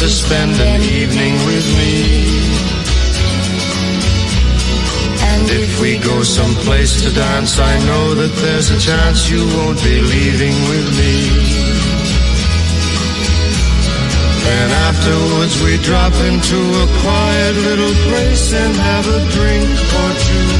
[0.00, 1.94] to spend an evening with me.
[5.30, 9.76] And if we go someplace to dance, I know that there's a chance you won't
[9.84, 11.16] be leaving with me.
[14.46, 19.68] Then afterwards we drop into a quiet little place and have a drink
[20.00, 20.59] or two.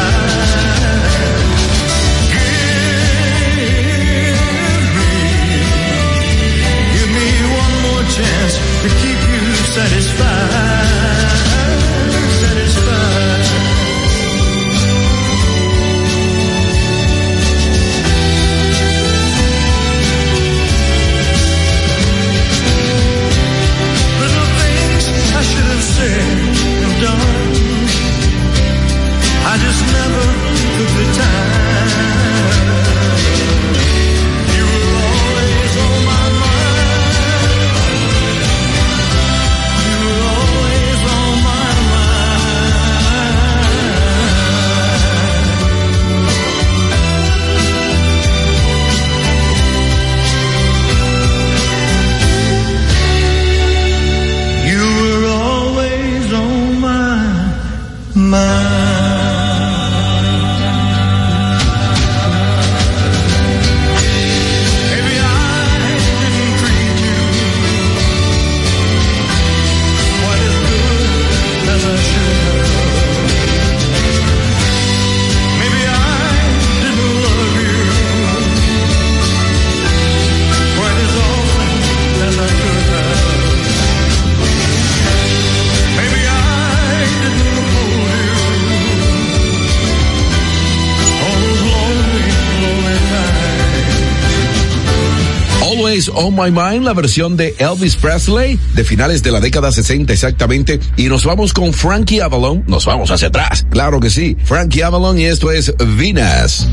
[96.21, 100.79] On My Mind, la versión de Elvis Presley de finales de la década 60 exactamente.
[100.95, 102.63] Y nos vamos con Frankie Avalon.
[102.67, 103.65] Nos vamos hacia atrás.
[103.71, 104.37] Claro que sí.
[104.43, 106.67] Frankie Avalon y esto es Venus.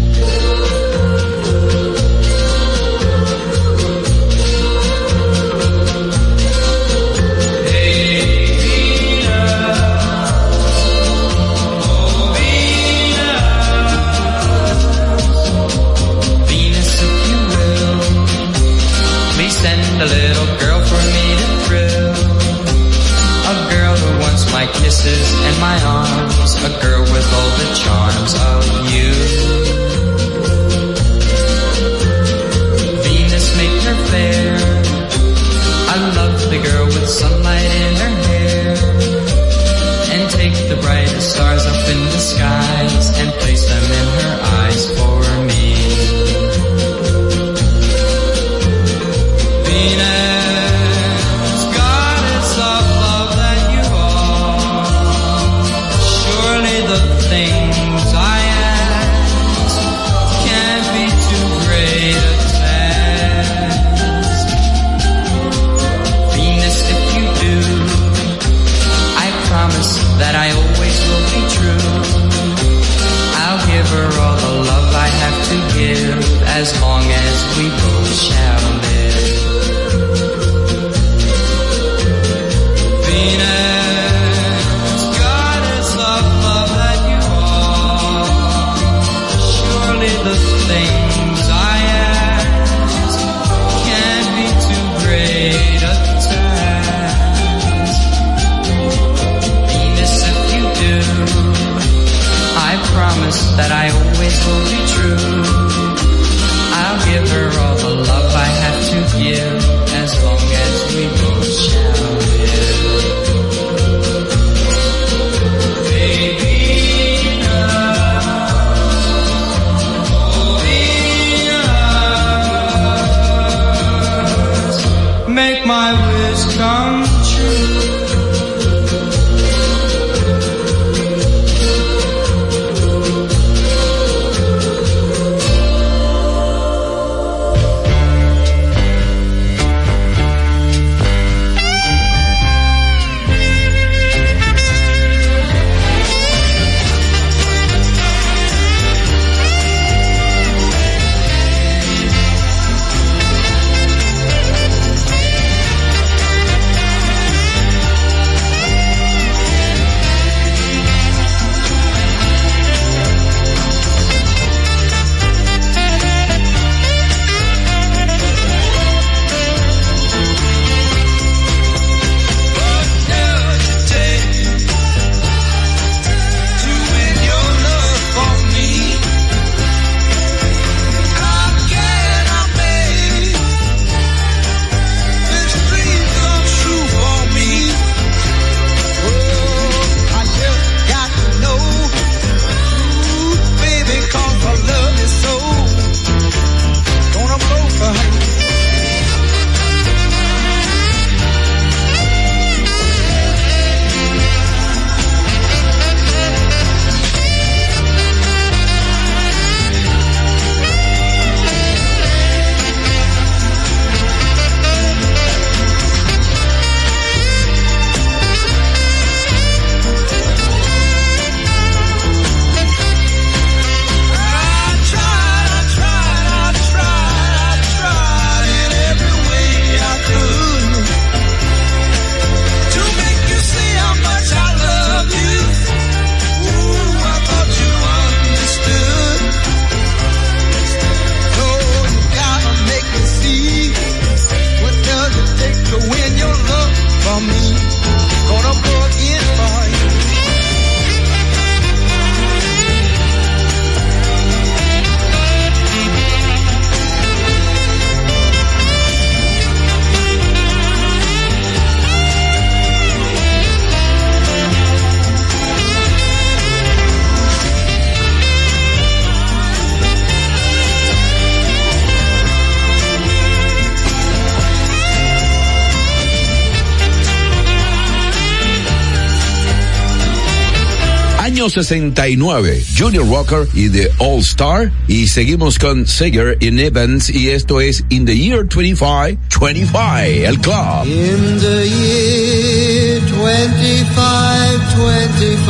[281.49, 284.71] 69, Junior Walker y The All Star.
[284.87, 290.39] Y seguimos con Zager in Evans y esto es In the Year 25, 25, el
[290.41, 290.87] club.
[290.87, 295.49] In the year 25, 25,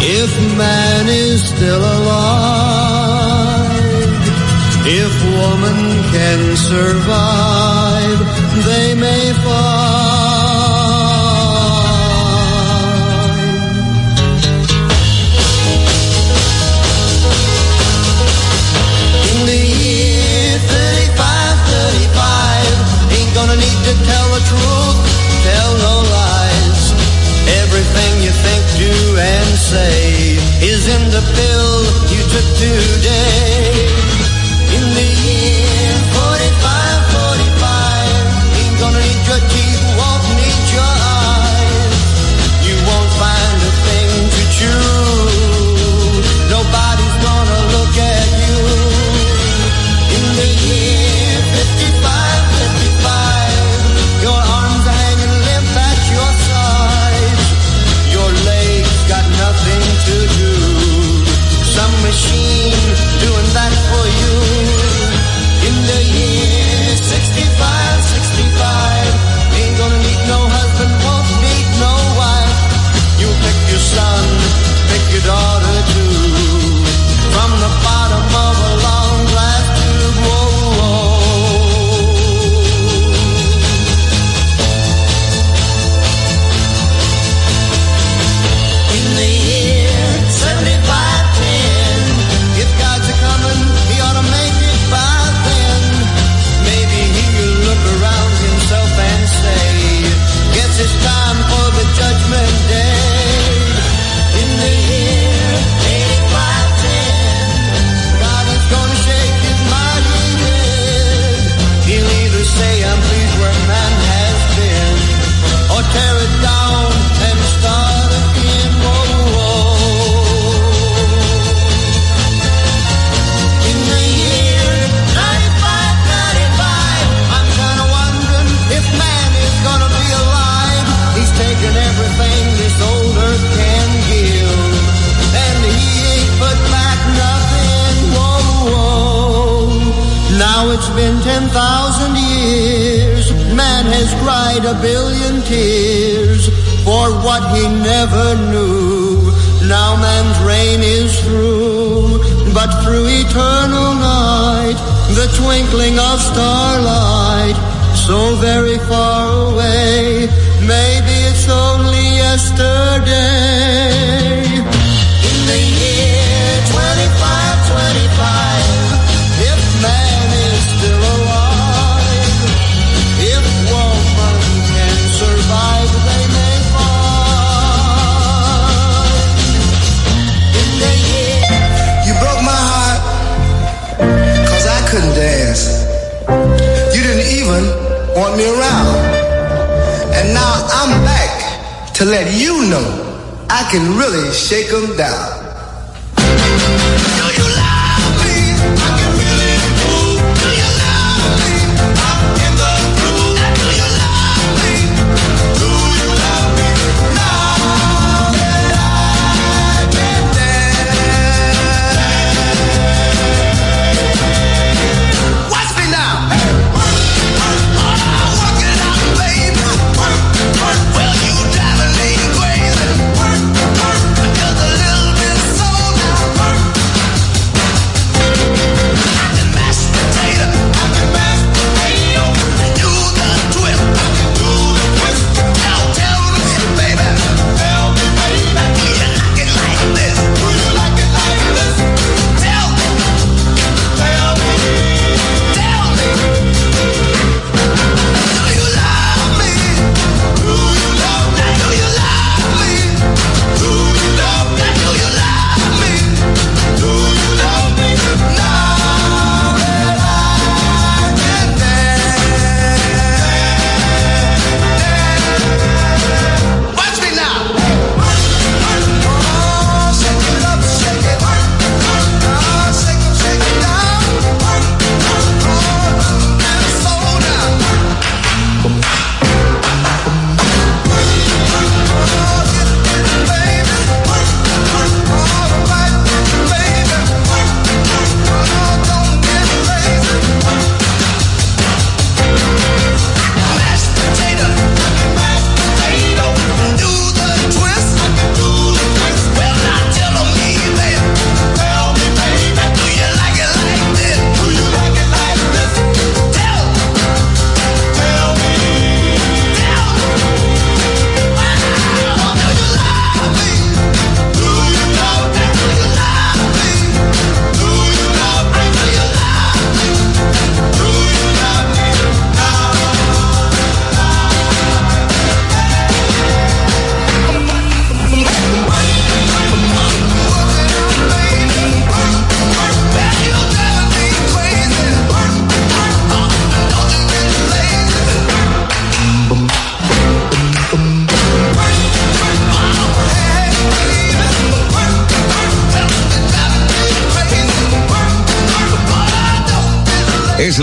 [0.00, 2.14] if man is still alive,
[4.86, 7.73] if woman can survive.
[23.84, 24.98] to tell the truth,
[25.44, 26.82] tell no lies.
[27.60, 31.74] Everything you think, do, and say is in the pill
[32.08, 33.53] you took today.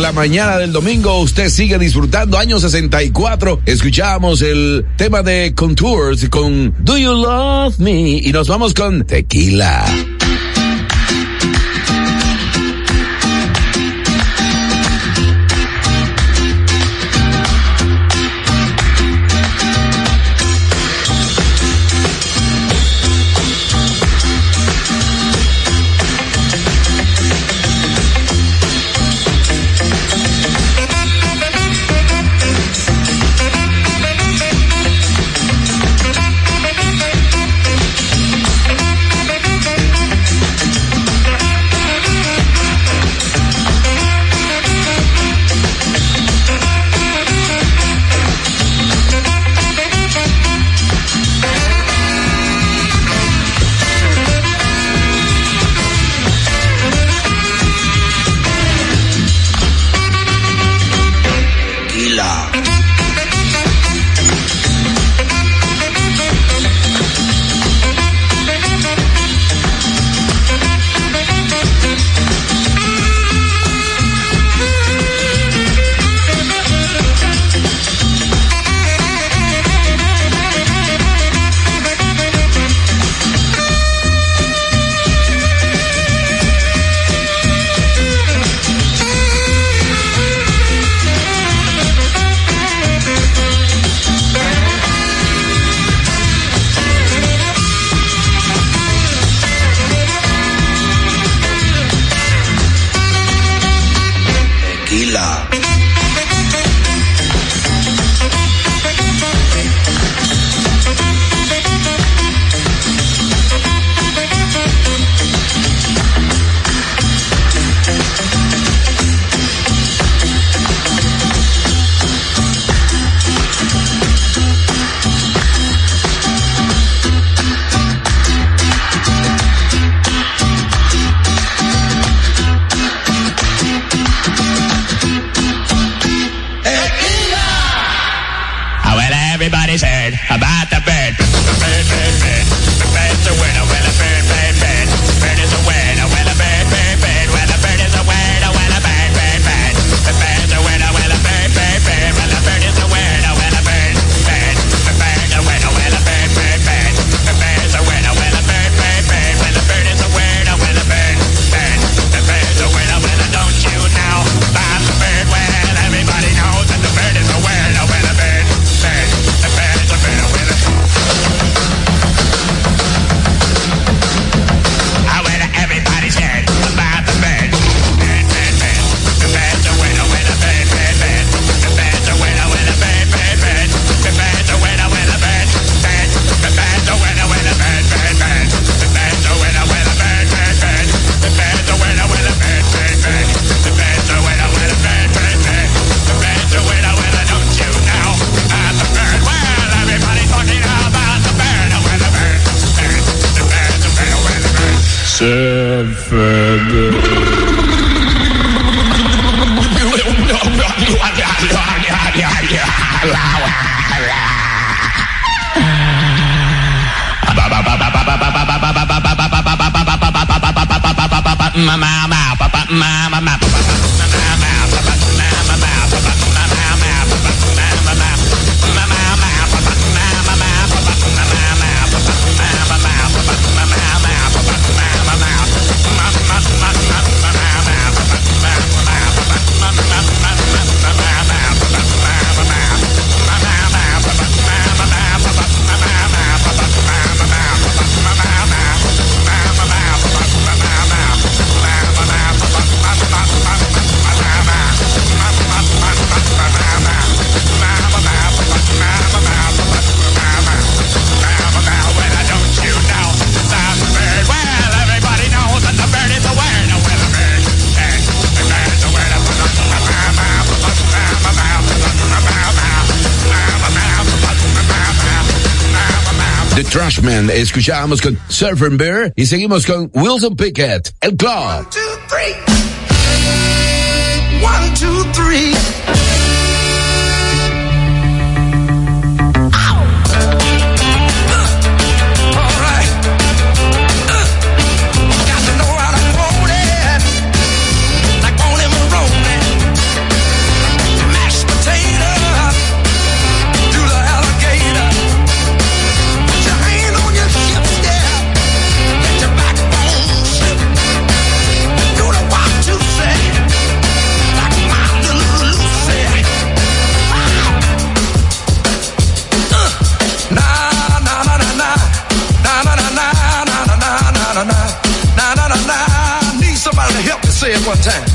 [0.01, 3.61] La mañana del domingo, usted sigue disfrutando año 64.
[3.65, 9.85] Escuchamos el tema de Contours con Do You Love Me y nos vamos con Tequila.
[221.63, 222.20] My ma,
[277.01, 277.29] Trashman.
[277.31, 281.31] Escuchábamos con Surfer Bear y seguimos con Wilson Pickett, El Club.
[281.31, 282.35] One, two, three.
[284.43, 285.50] One, two, three.
[327.81, 328.10] time.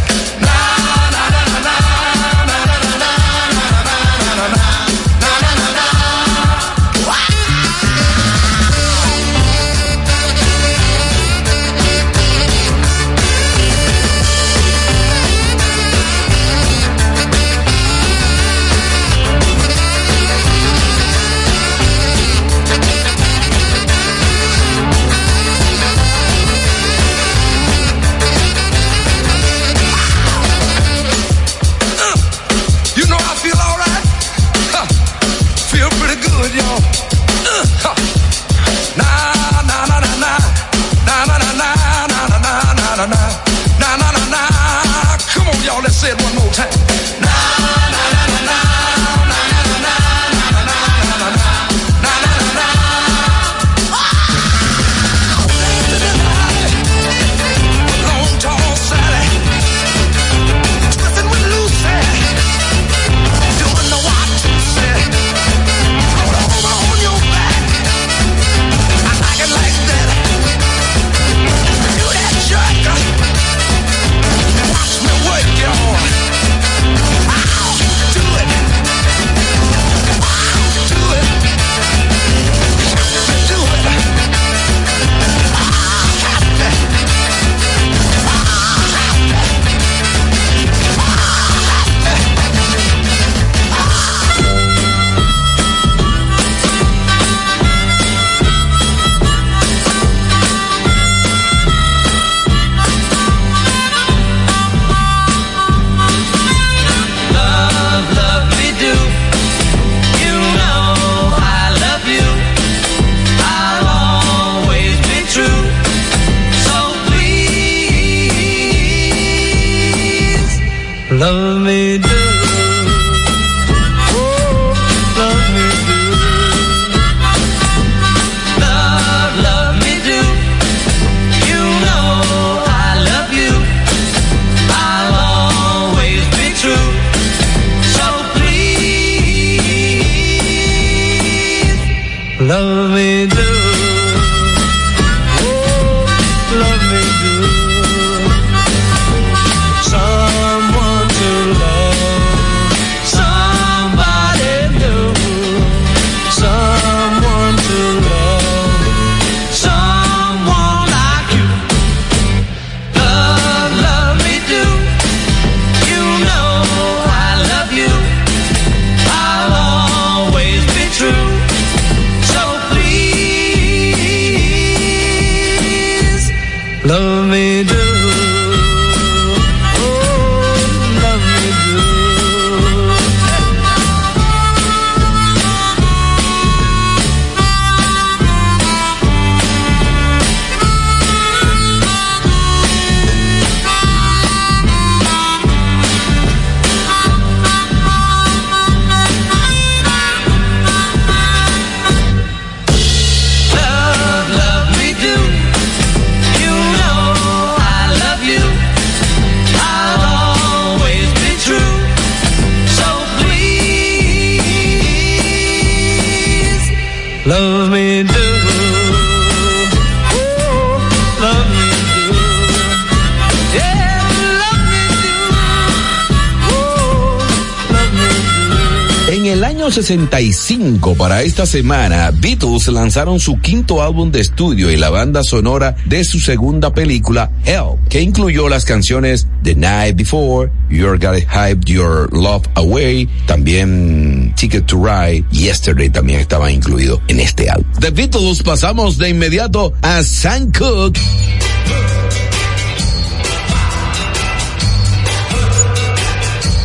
[230.47, 235.75] 65 para esta semana, Beatles lanzaron su quinto álbum de estudio y la banda sonora
[235.87, 241.65] de su segunda película, Hell, que incluyó las canciones The Night Before, You're Gotta Hype
[241.65, 247.67] Your Love Away, también Ticket to Ride, Yesterday también estaba incluido en este álbum.
[247.81, 251.01] The Beatles pasamos de inmediato a Sam Cooke.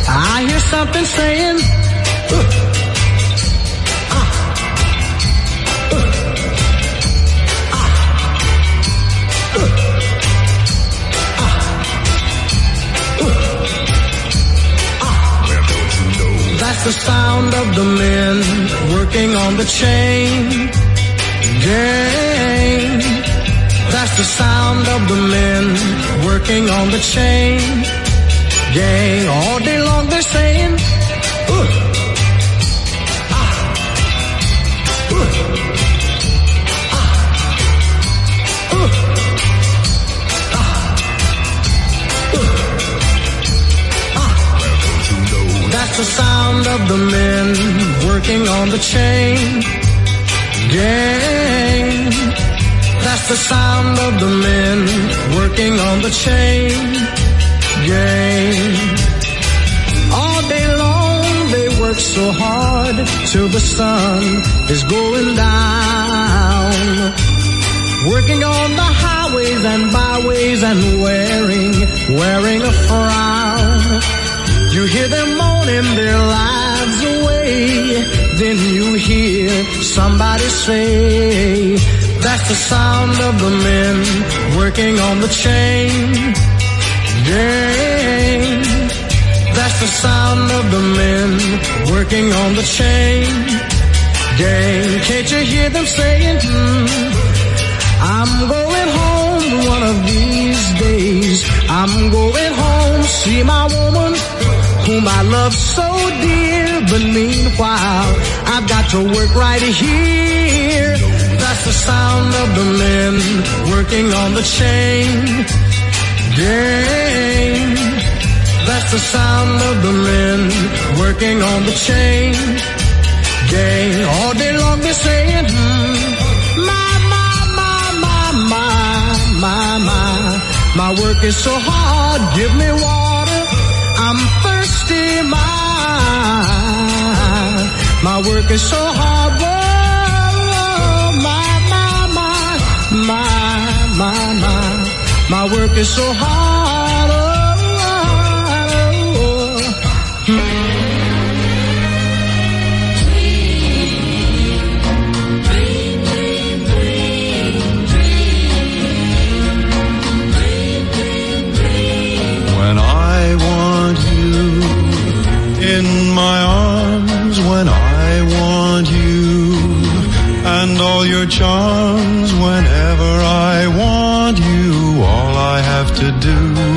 [0.06, 2.61] I hear something saying.
[16.84, 18.36] The sound of the men
[18.92, 20.50] working on the chain
[21.66, 22.98] gang.
[23.92, 25.64] That's the sound of the men
[26.26, 27.60] working on the chain
[28.74, 29.28] gang.
[29.28, 30.74] All day long they're saying,
[46.62, 47.46] sound of the men
[48.06, 49.60] working on the chain
[50.70, 52.10] gang.
[53.04, 54.78] That's the sound of the men
[55.36, 56.70] working on the chain
[57.86, 58.74] gang.
[60.12, 62.96] All day long they work so hard
[63.26, 64.22] till the sun
[64.70, 66.72] is going down.
[68.12, 71.72] Working on the highways and byways and wearing,
[72.18, 73.51] wearing a frown.
[74.82, 78.02] You hear them moaning their lives away.
[78.34, 79.48] Then you hear
[79.80, 81.76] somebody say,
[82.18, 83.96] that's the sound of the men
[84.58, 86.34] working on the chain
[87.30, 88.62] gang.
[89.54, 91.30] That's the sound of the men
[91.94, 93.30] working on the chain
[94.36, 95.00] gang.
[95.06, 96.86] Can't you hear them saying, hmm,
[98.02, 101.38] I'm going home one of these days.
[101.68, 105.88] I'm going home, see my woman whom I love so
[106.20, 106.80] dear.
[106.90, 108.10] But meanwhile,
[108.54, 110.96] I've got to work right here.
[111.42, 113.12] That's the sound of the men
[113.74, 115.08] working on the chain
[116.36, 117.74] gang.
[118.68, 120.40] That's the sound of the men
[120.98, 122.32] working on the chain
[123.50, 124.04] gang.
[124.16, 125.98] All day long they're saying, mm,
[126.70, 129.00] my, my, my, my, my,
[129.44, 130.52] my, my.
[130.74, 133.40] My work is so hard, give me water.
[134.06, 134.20] I'm
[134.92, 135.28] thirsty.
[135.28, 135.40] My,
[138.02, 139.32] my work is so hard.
[139.40, 139.46] Whoa,
[141.22, 142.58] my, my, my,
[143.06, 143.28] my,
[143.98, 144.68] my, my,
[145.30, 146.61] my work is so hard.
[166.14, 169.54] my arms when I want you,
[170.44, 173.10] and all your charms whenever
[173.54, 175.02] I want you.
[175.02, 176.71] All I have to do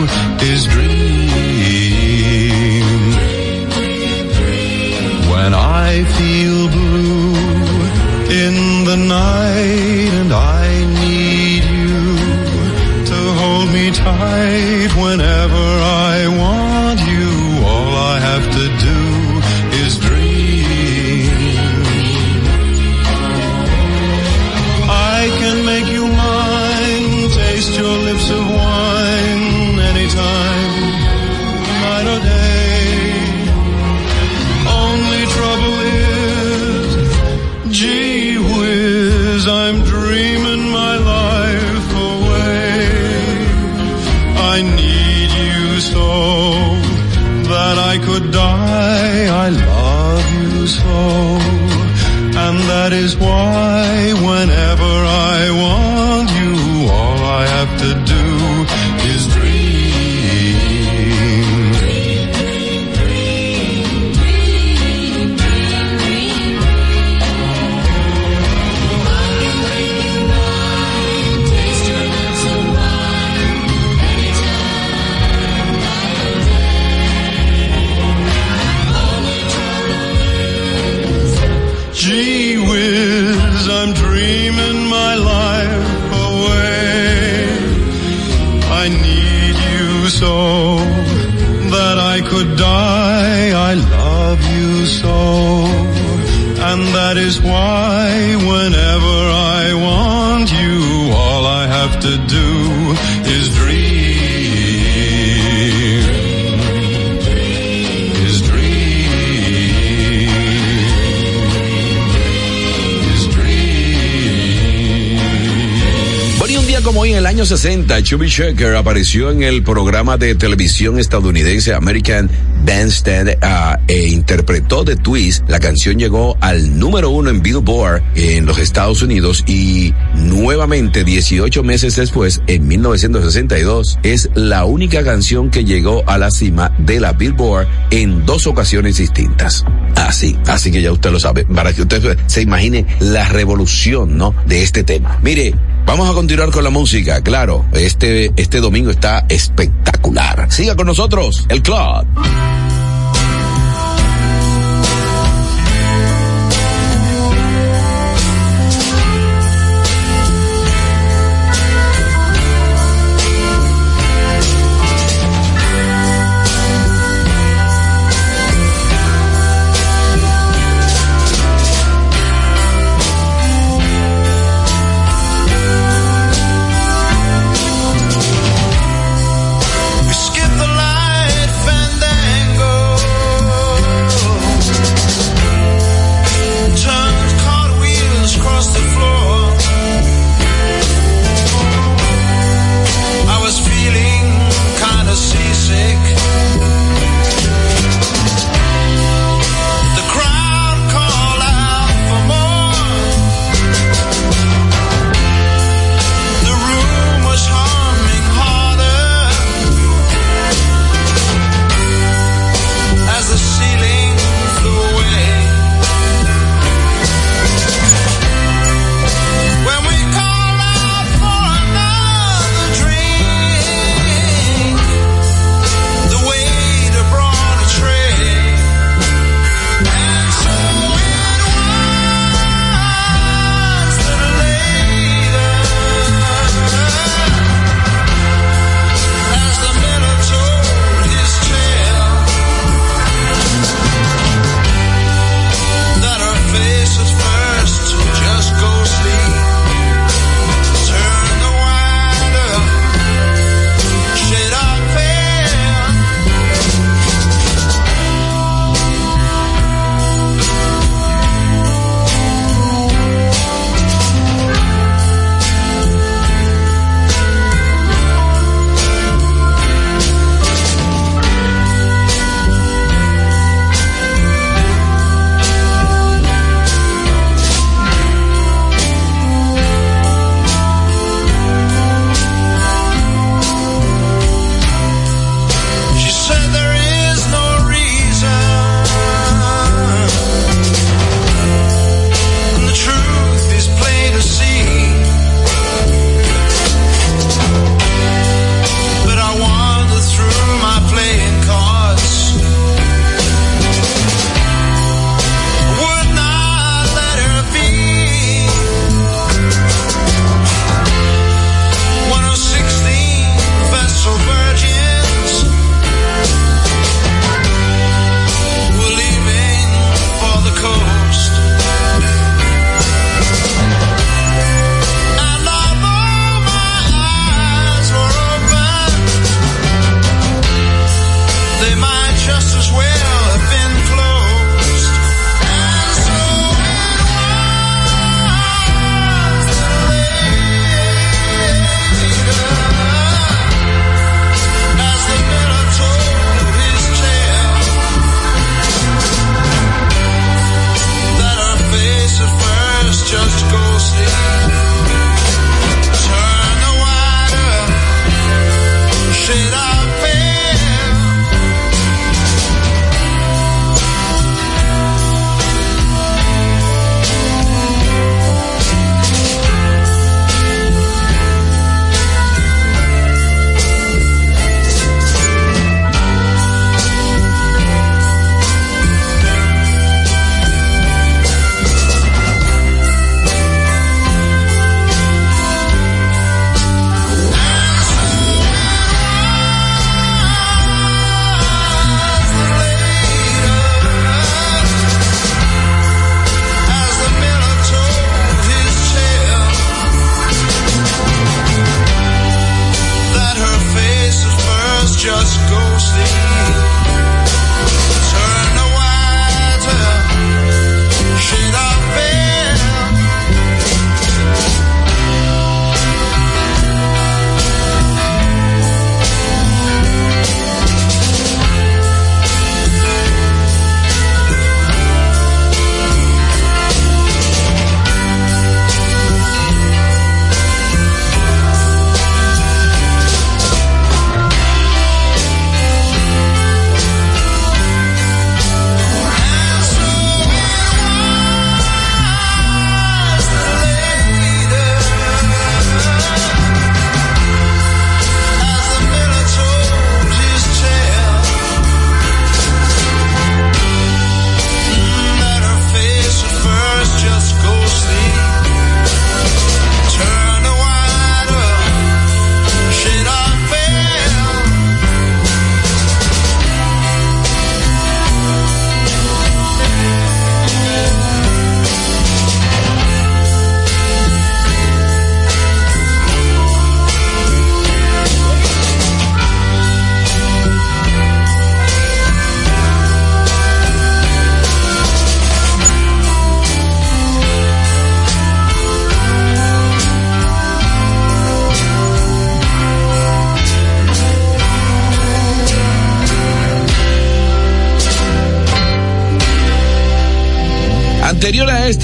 [117.46, 122.28] años 60, Chubby Checker apareció en el programa de televisión estadounidense American
[122.66, 125.48] Bandstand uh, e interpretó The Twist.
[125.48, 131.62] La canción llegó al número uno en Billboard en los Estados Unidos y nuevamente 18
[131.62, 137.14] meses después, en 1962, es la única canción que llegó a la cima de la
[137.14, 139.64] Billboard en dos ocasiones distintas
[139.96, 140.38] así.
[140.48, 144.34] Así que ya usted lo sabe, para que usted se imagine la revolución, ¿no?
[144.46, 145.20] De este tema.
[145.22, 145.54] Mire,
[145.86, 147.66] vamos a continuar con la música, claro.
[147.74, 150.52] Este, este domingo está espectacular.
[150.52, 152.06] Siga con nosotros, el club.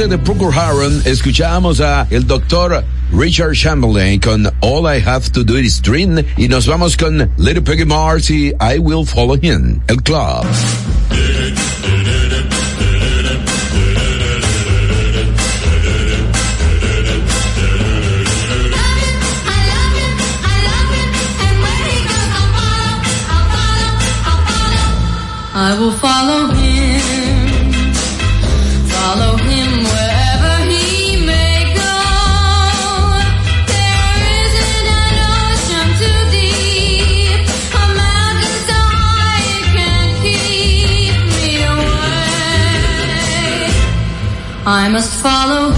[0.02, 5.44] parte de Procol Harum escuchamos a el doctor Richard Chamberlain con All I Have to
[5.44, 9.80] Do Is Dream y nos vamos con Little Peggy Mars y I Will Follow Him,
[9.88, 10.46] el club.
[44.64, 45.72] I must follow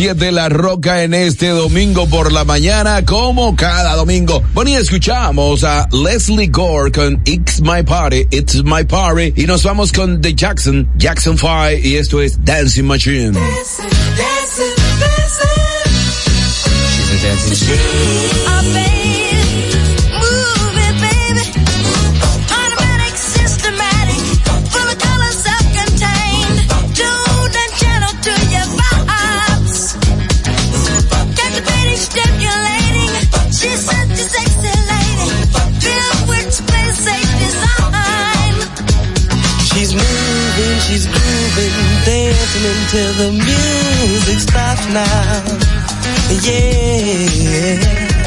[0.00, 4.42] De La Roca en este domingo por la mañana, como cada domingo.
[4.54, 9.62] Bueno, y escuchamos a Leslie Gore con It's My Party, It's My Party, y nos
[9.62, 13.32] vamos con The Jackson, Jackson 5, y esto es Dancing Machine.
[13.32, 15.50] Dancing, dancing, dancing.
[16.96, 19.19] She's a dancing machine.
[40.86, 45.42] she's grooving, dancing until the music stops now.
[46.44, 48.19] Yeah.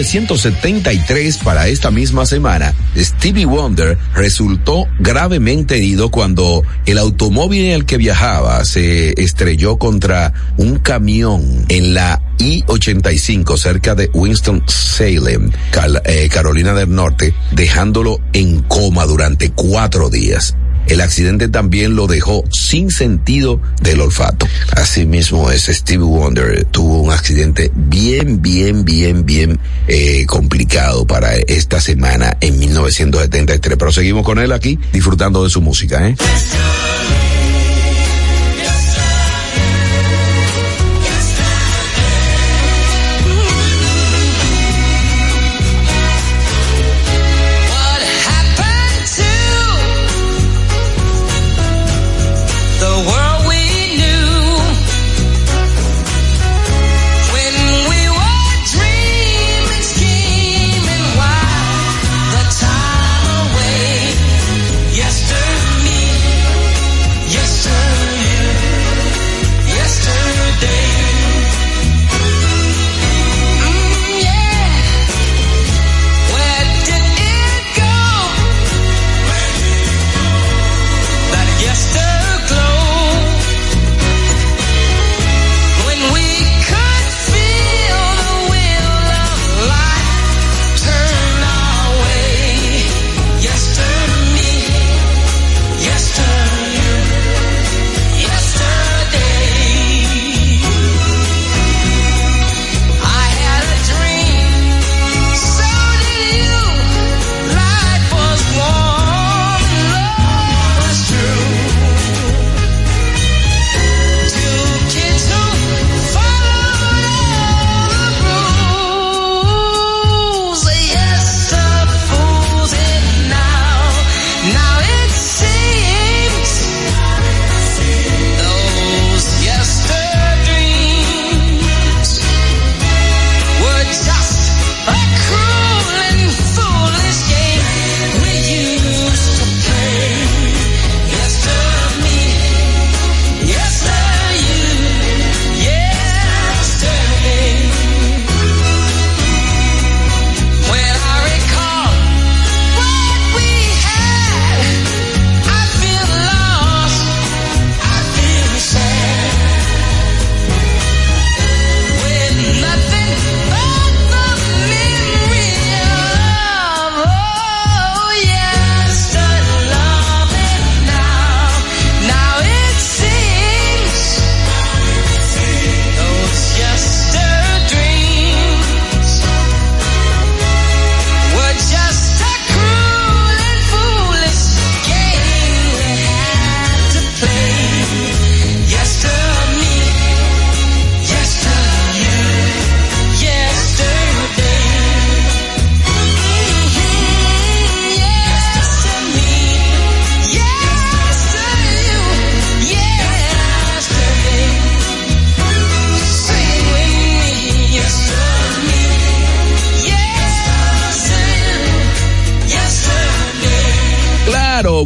[0.00, 7.84] 1973, para esta misma semana, Stevie Wonder resultó gravemente herido cuando el automóvil en el
[7.84, 15.50] que viajaba se estrelló contra un camión en la I-85 cerca de Winston-Salem,
[16.04, 20.56] eh, Carolina del Norte, dejándolo en coma durante cuatro días.
[20.90, 24.48] El accidente también lo dejó sin sentido del olfato.
[24.72, 31.80] Asimismo es Stevie Wonder tuvo un accidente bien, bien, bien, bien eh, complicado para esta
[31.80, 33.78] semana en 1973.
[33.78, 36.16] Pero seguimos con él aquí disfrutando de su música, ¿eh?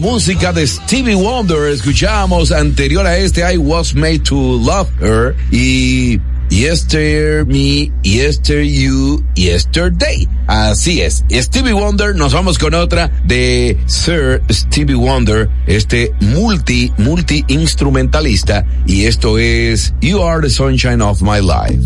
[0.05, 1.73] Música de Stevie Wonder.
[1.73, 9.25] Escuchamos anterior a este I Was Made to Love Her y Yester Me, Yester You,
[9.35, 10.29] Yesterday.
[10.47, 11.25] Así es.
[11.31, 19.07] Stevie Wonder, nos vamos con otra de Sir Stevie Wonder, este multi, multi instrumentalista y
[19.07, 21.81] esto es You Are the Sunshine of My Life.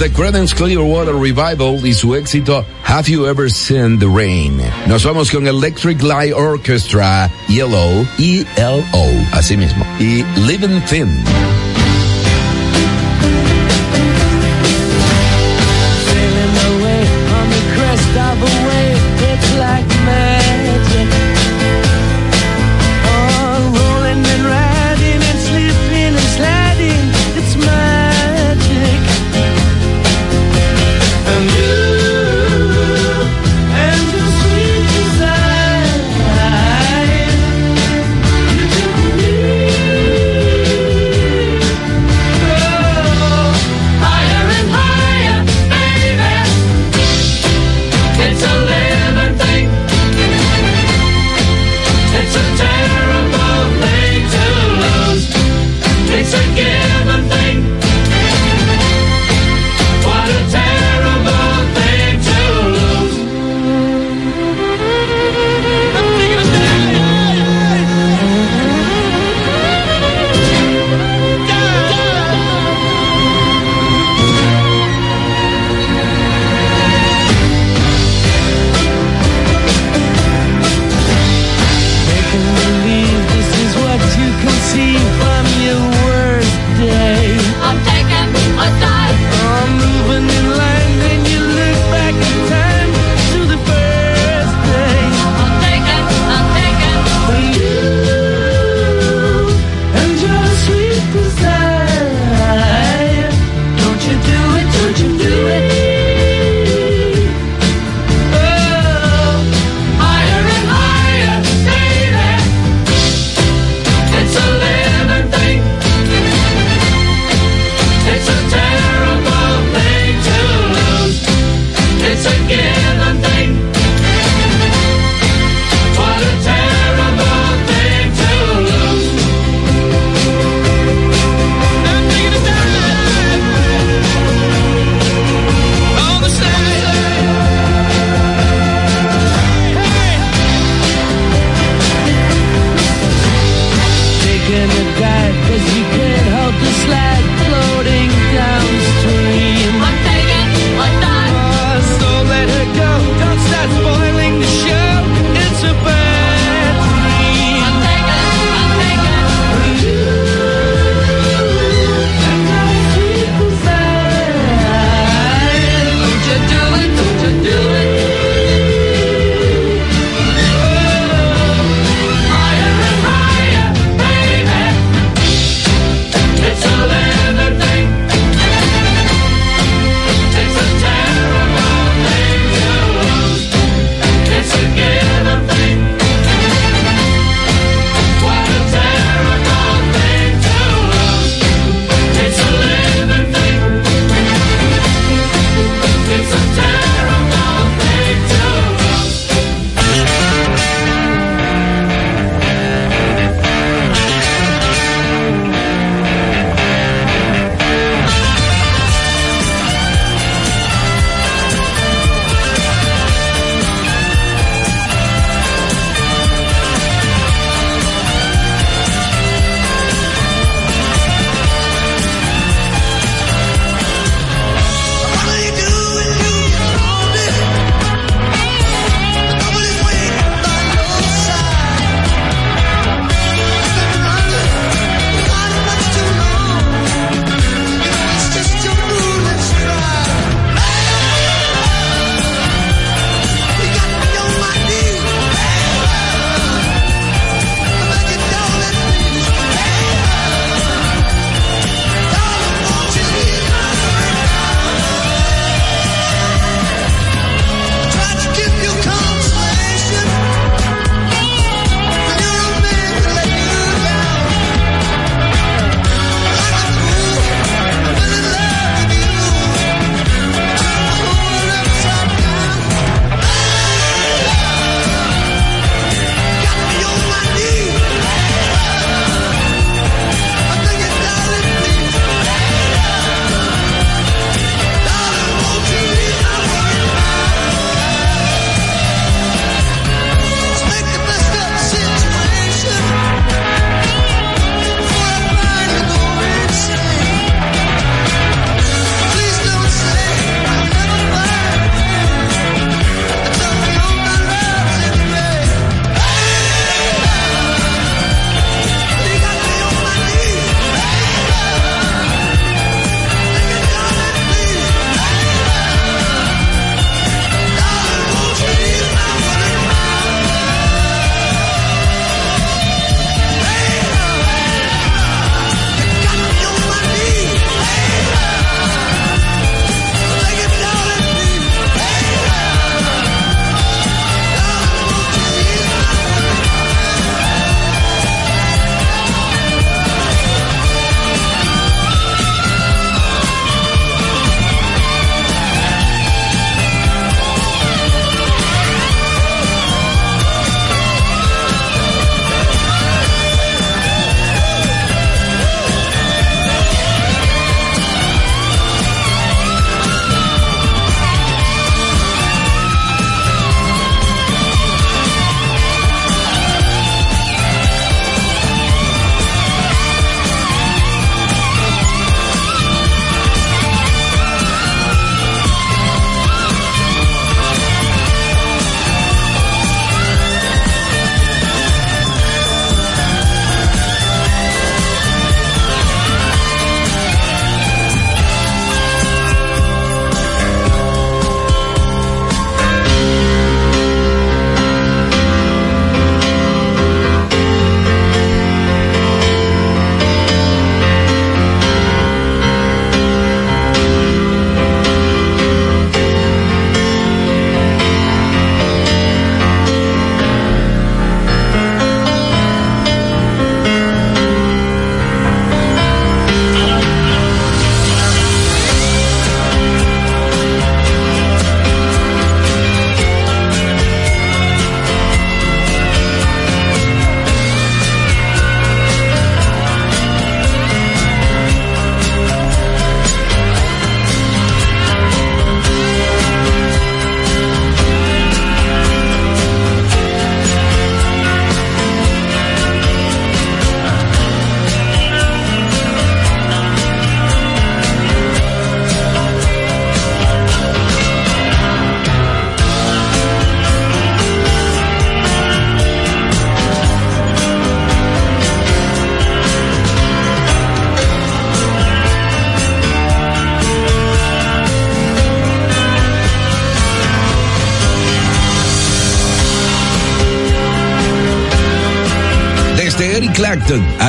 [0.00, 4.58] De Credence Clearwater Revival y su éxito Have You Ever Seen the Rain.
[4.86, 11.22] Nos vamos con Electric Light Orchestra, Yellow, E-L-O, así mismo, y Living Thin.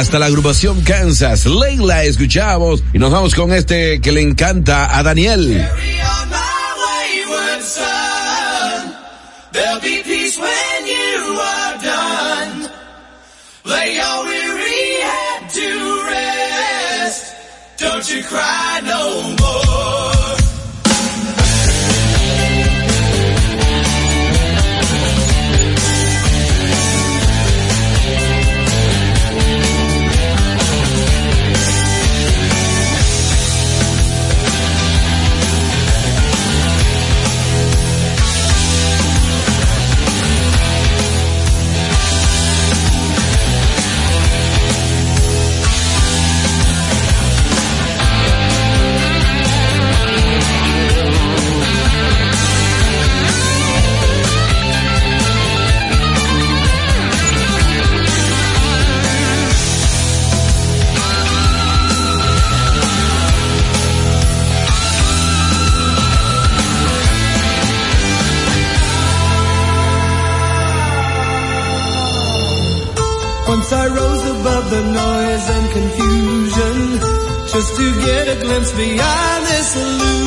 [0.01, 1.45] hasta la agrupación Kansas.
[1.45, 5.63] Leila escuchamos y nos vamos con este que le encanta a Daniel.
[78.51, 80.20] glimpse beyond this illusion.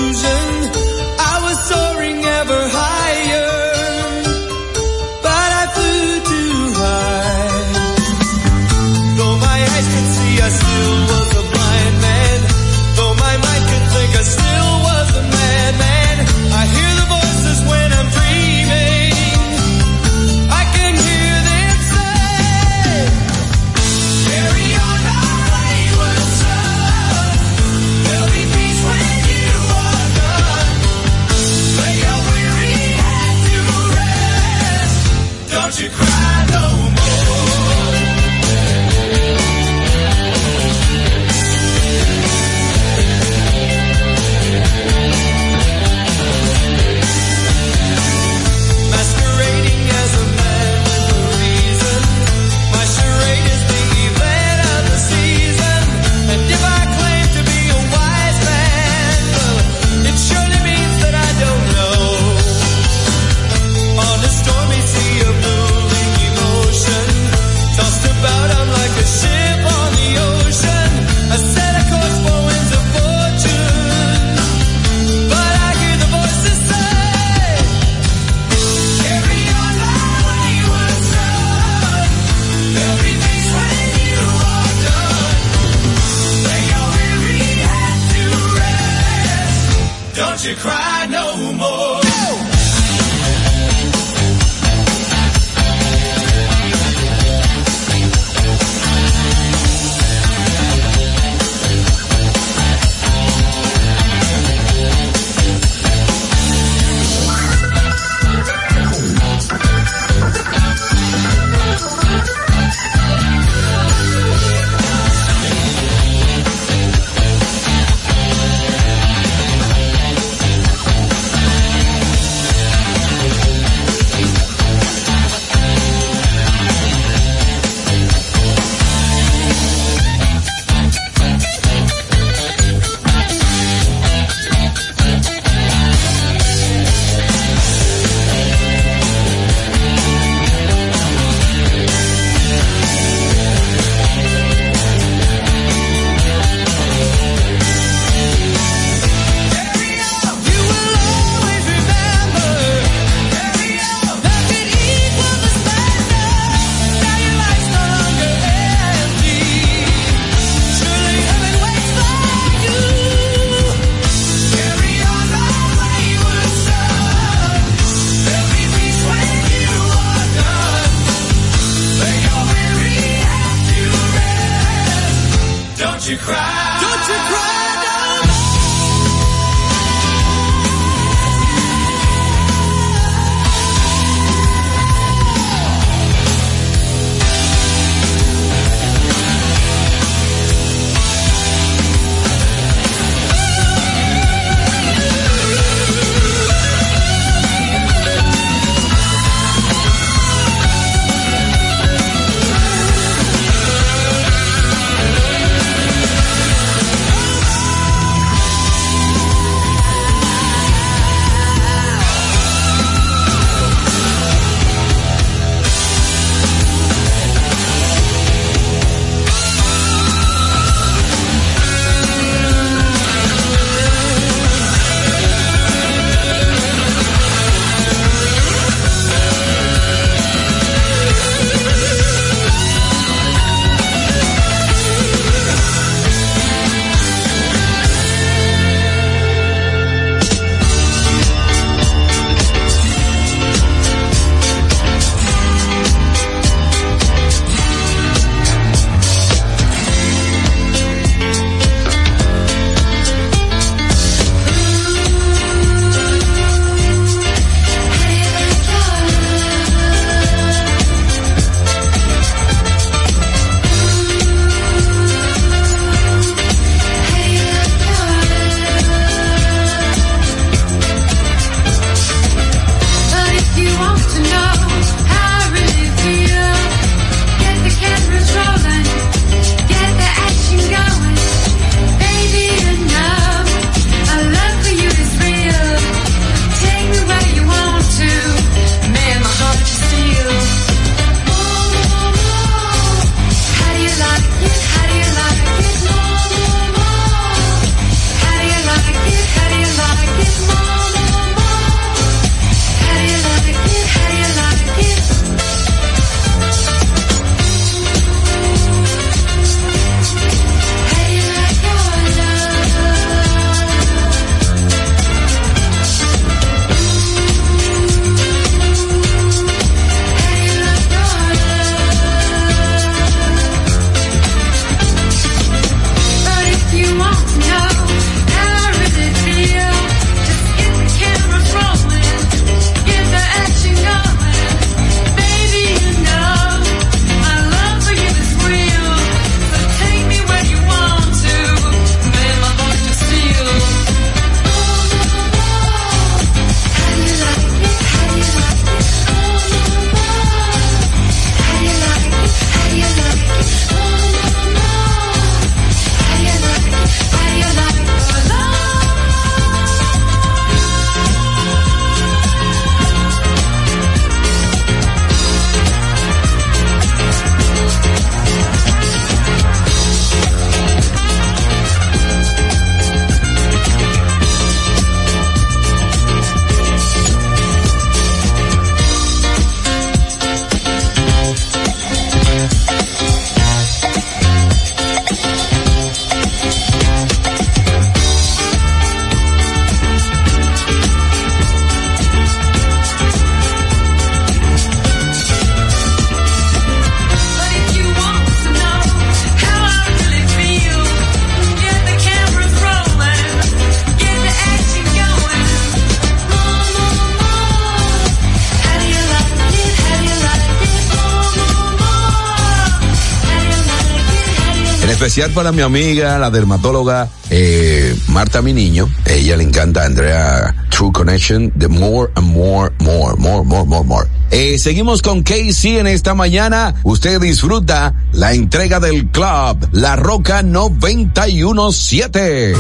[415.14, 418.88] Especial para mi amiga, la dermatóloga eh, Marta Mi Niño.
[419.04, 424.08] Ella le encanta Andrea True Connection de More and More, More, More, More, More, More.
[424.32, 426.74] Eh, seguimos con Casey en esta mañana.
[426.82, 432.54] Usted disfruta la entrega del club La Roca 917.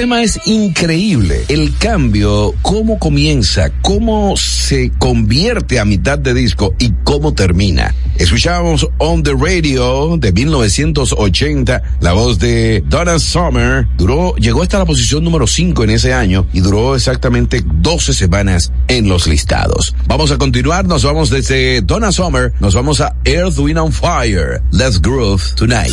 [0.00, 1.44] Tema es increíble.
[1.48, 7.94] El cambio, cómo comienza, cómo se convierte a mitad de disco y cómo termina.
[8.16, 13.88] Escuchábamos On the Radio de 1980, la voz de Donna Summer.
[13.98, 18.72] Duró, llegó hasta la posición número 5 en ese año y duró exactamente 12 semanas
[18.88, 19.94] en los listados.
[20.06, 24.62] Vamos a continuar, nos vamos desde Donna Summer, nos vamos a Earth, Wind on Fire.
[24.72, 25.92] Let's groove tonight.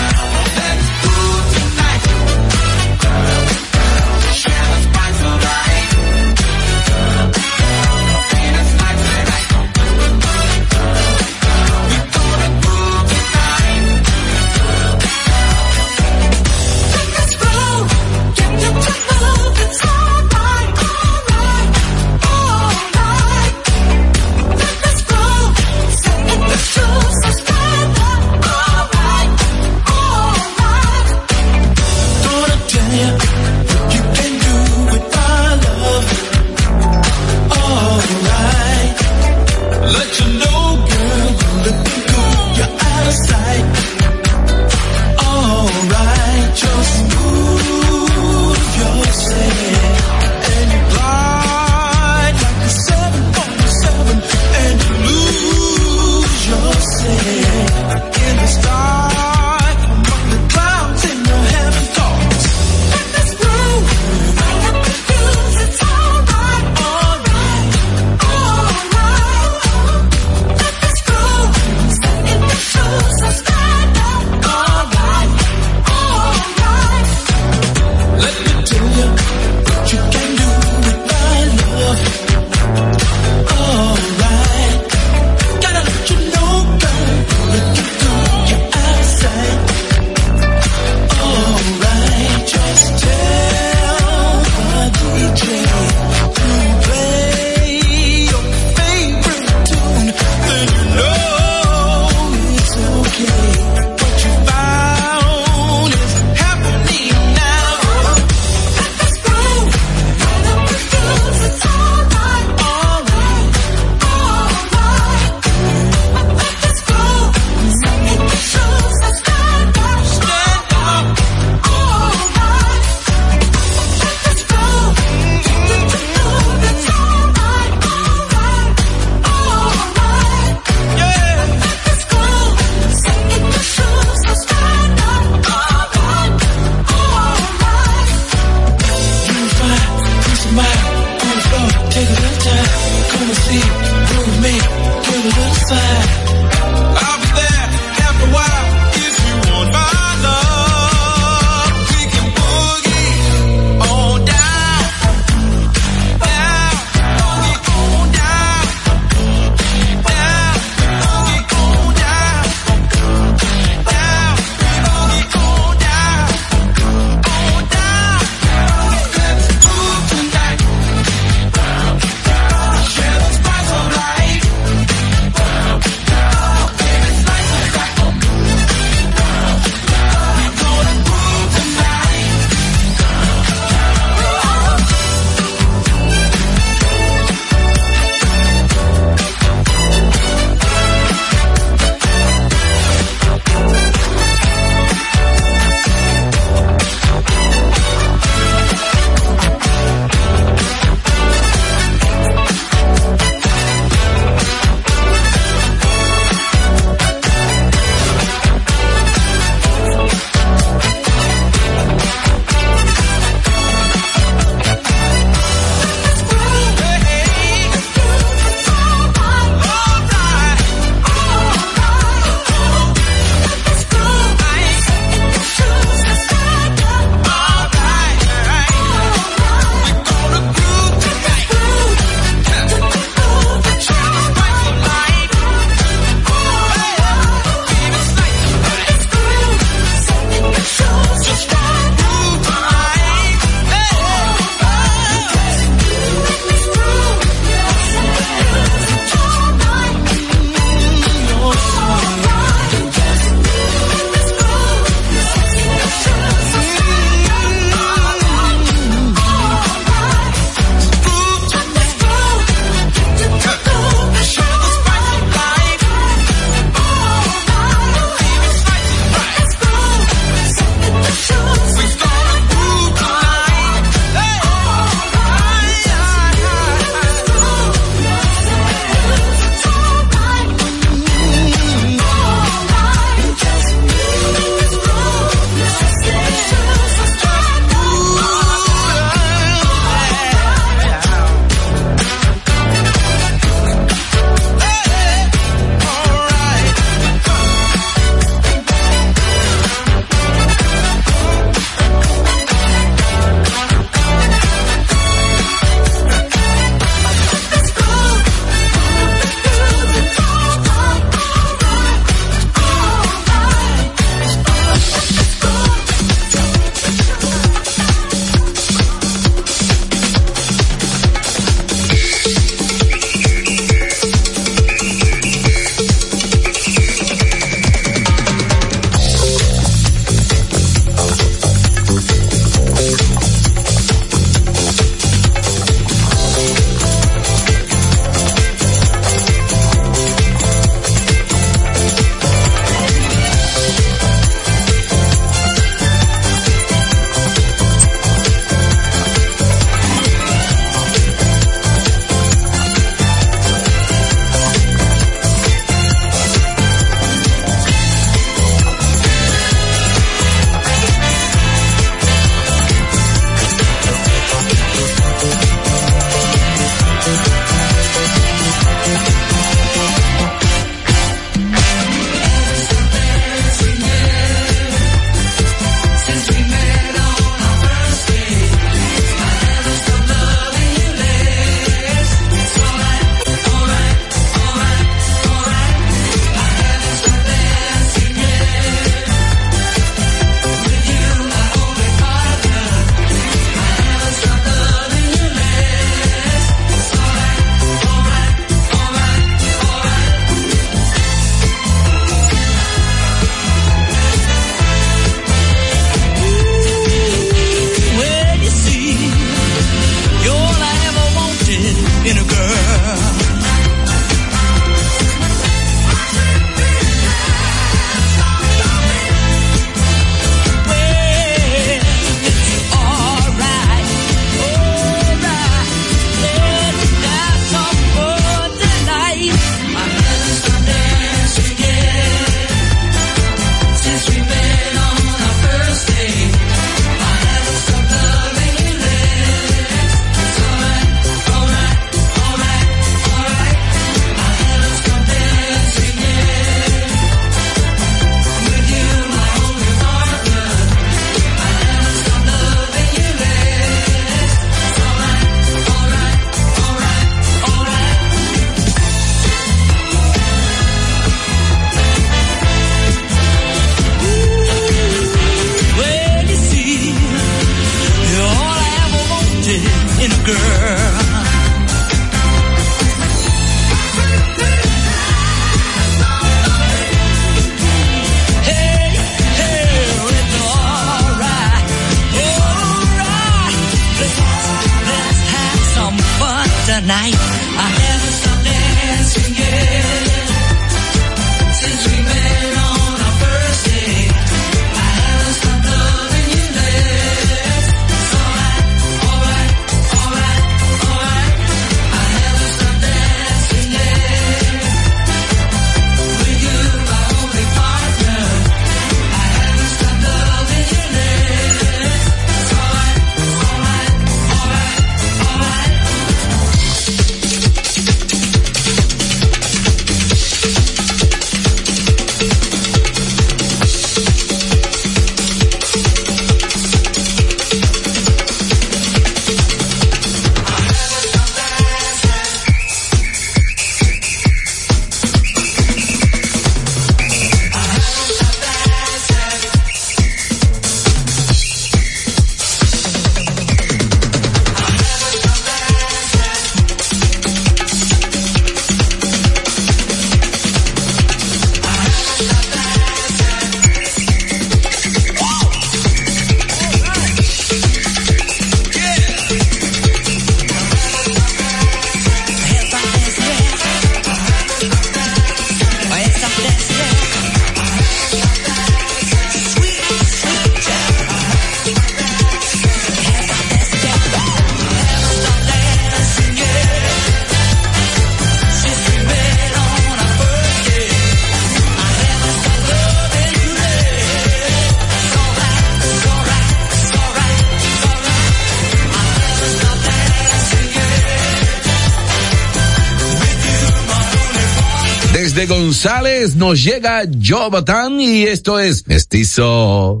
[596.36, 600.00] Nos llega Jobatán y esto es Mestizo.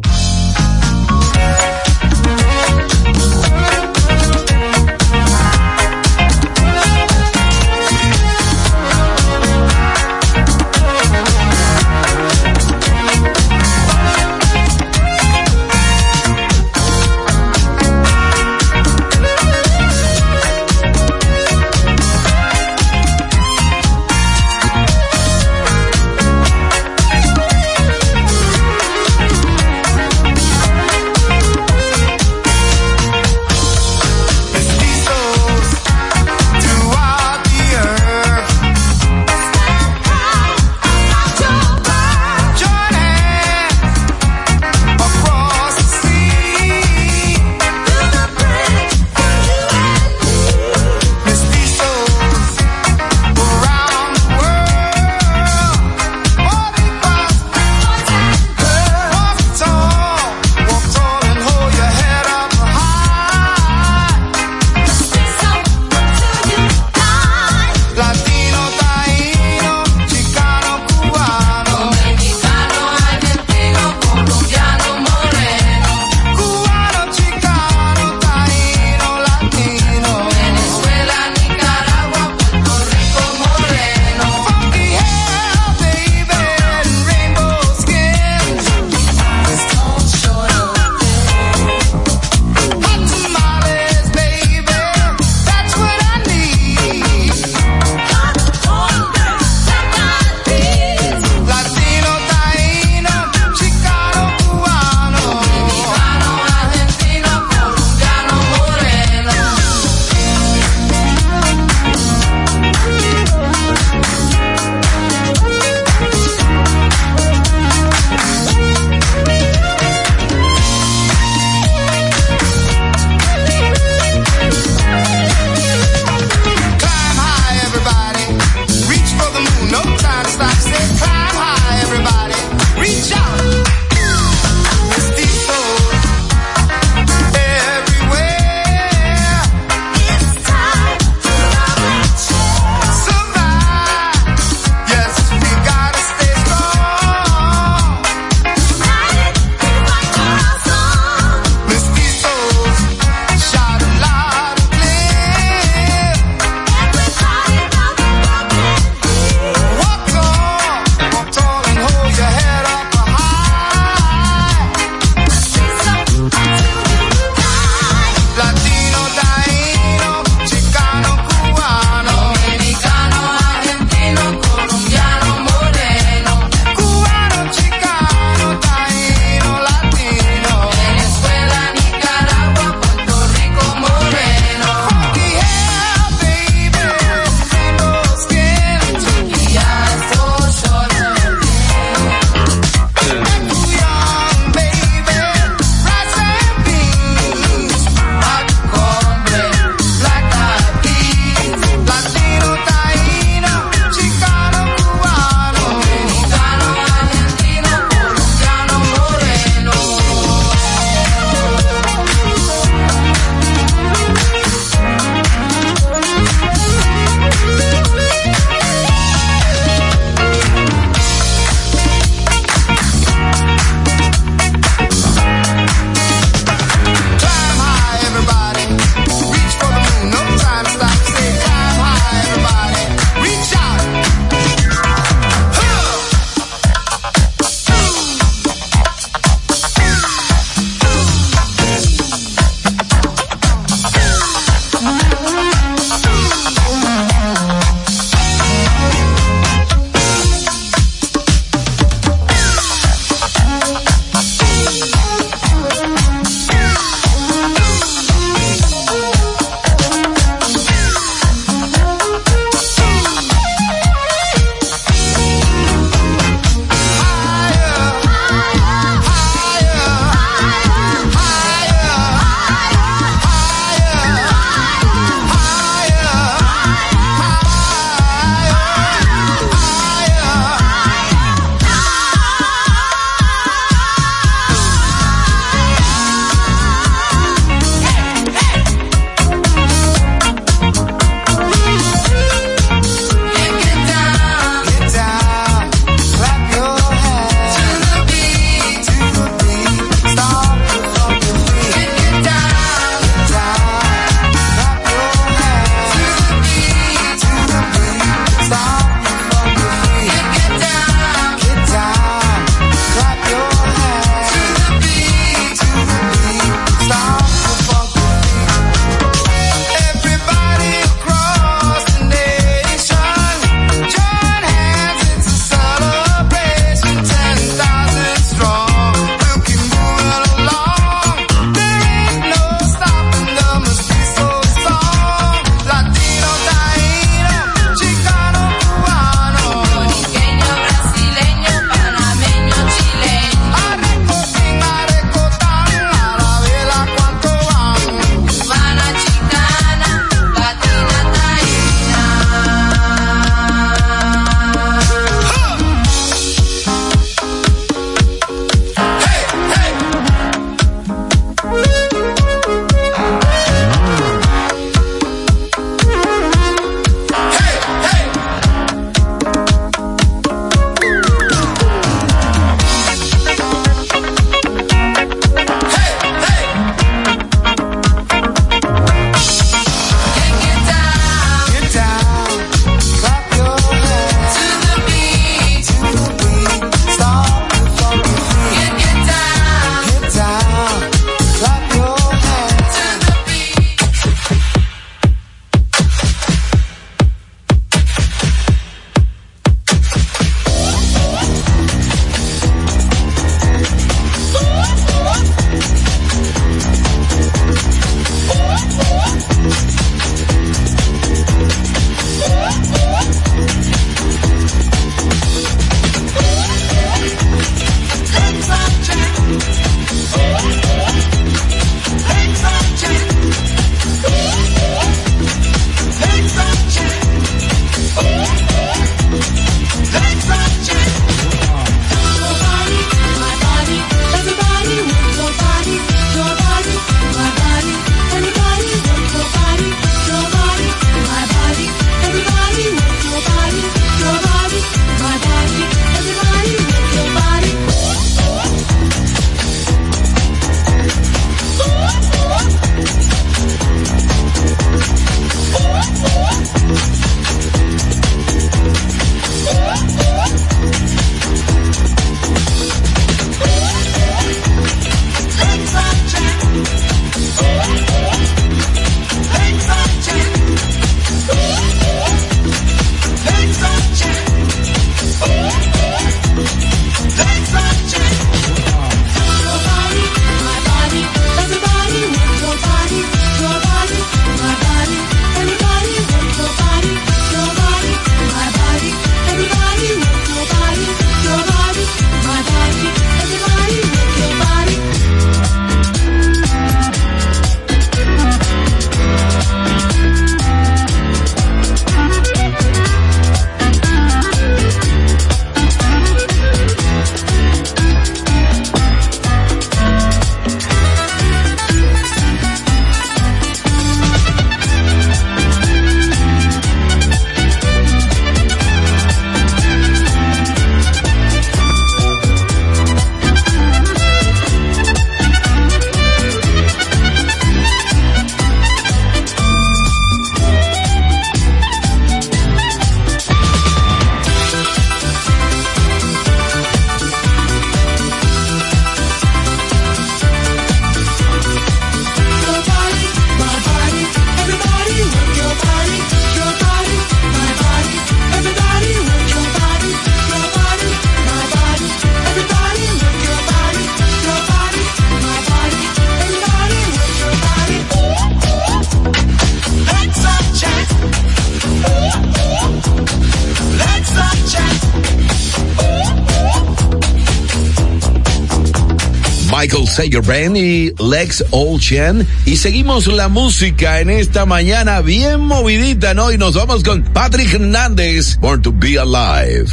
[569.96, 572.26] Sager Band y Lex Olchen.
[572.44, 576.30] Y seguimos la música en esta mañana bien movidita, ¿no?
[576.30, 579.64] Y nos vamos con Patrick Hernández, Born to Be Alive.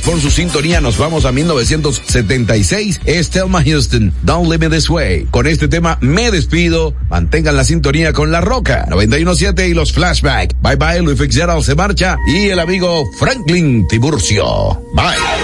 [0.00, 0.80] Por su sintonía.
[0.80, 3.00] Nos vamos a 1976.
[3.04, 5.26] Es Thelma Houston, Don't Leave Me This Way.
[5.30, 6.94] Con este tema me despido.
[7.08, 10.54] Mantengan la sintonía con La Roca 917 y los flashbacks.
[10.62, 14.44] Bye bye, Luis Fitzgerald se marcha y el amigo Franklin Tiburcio.
[14.94, 15.35] Bye.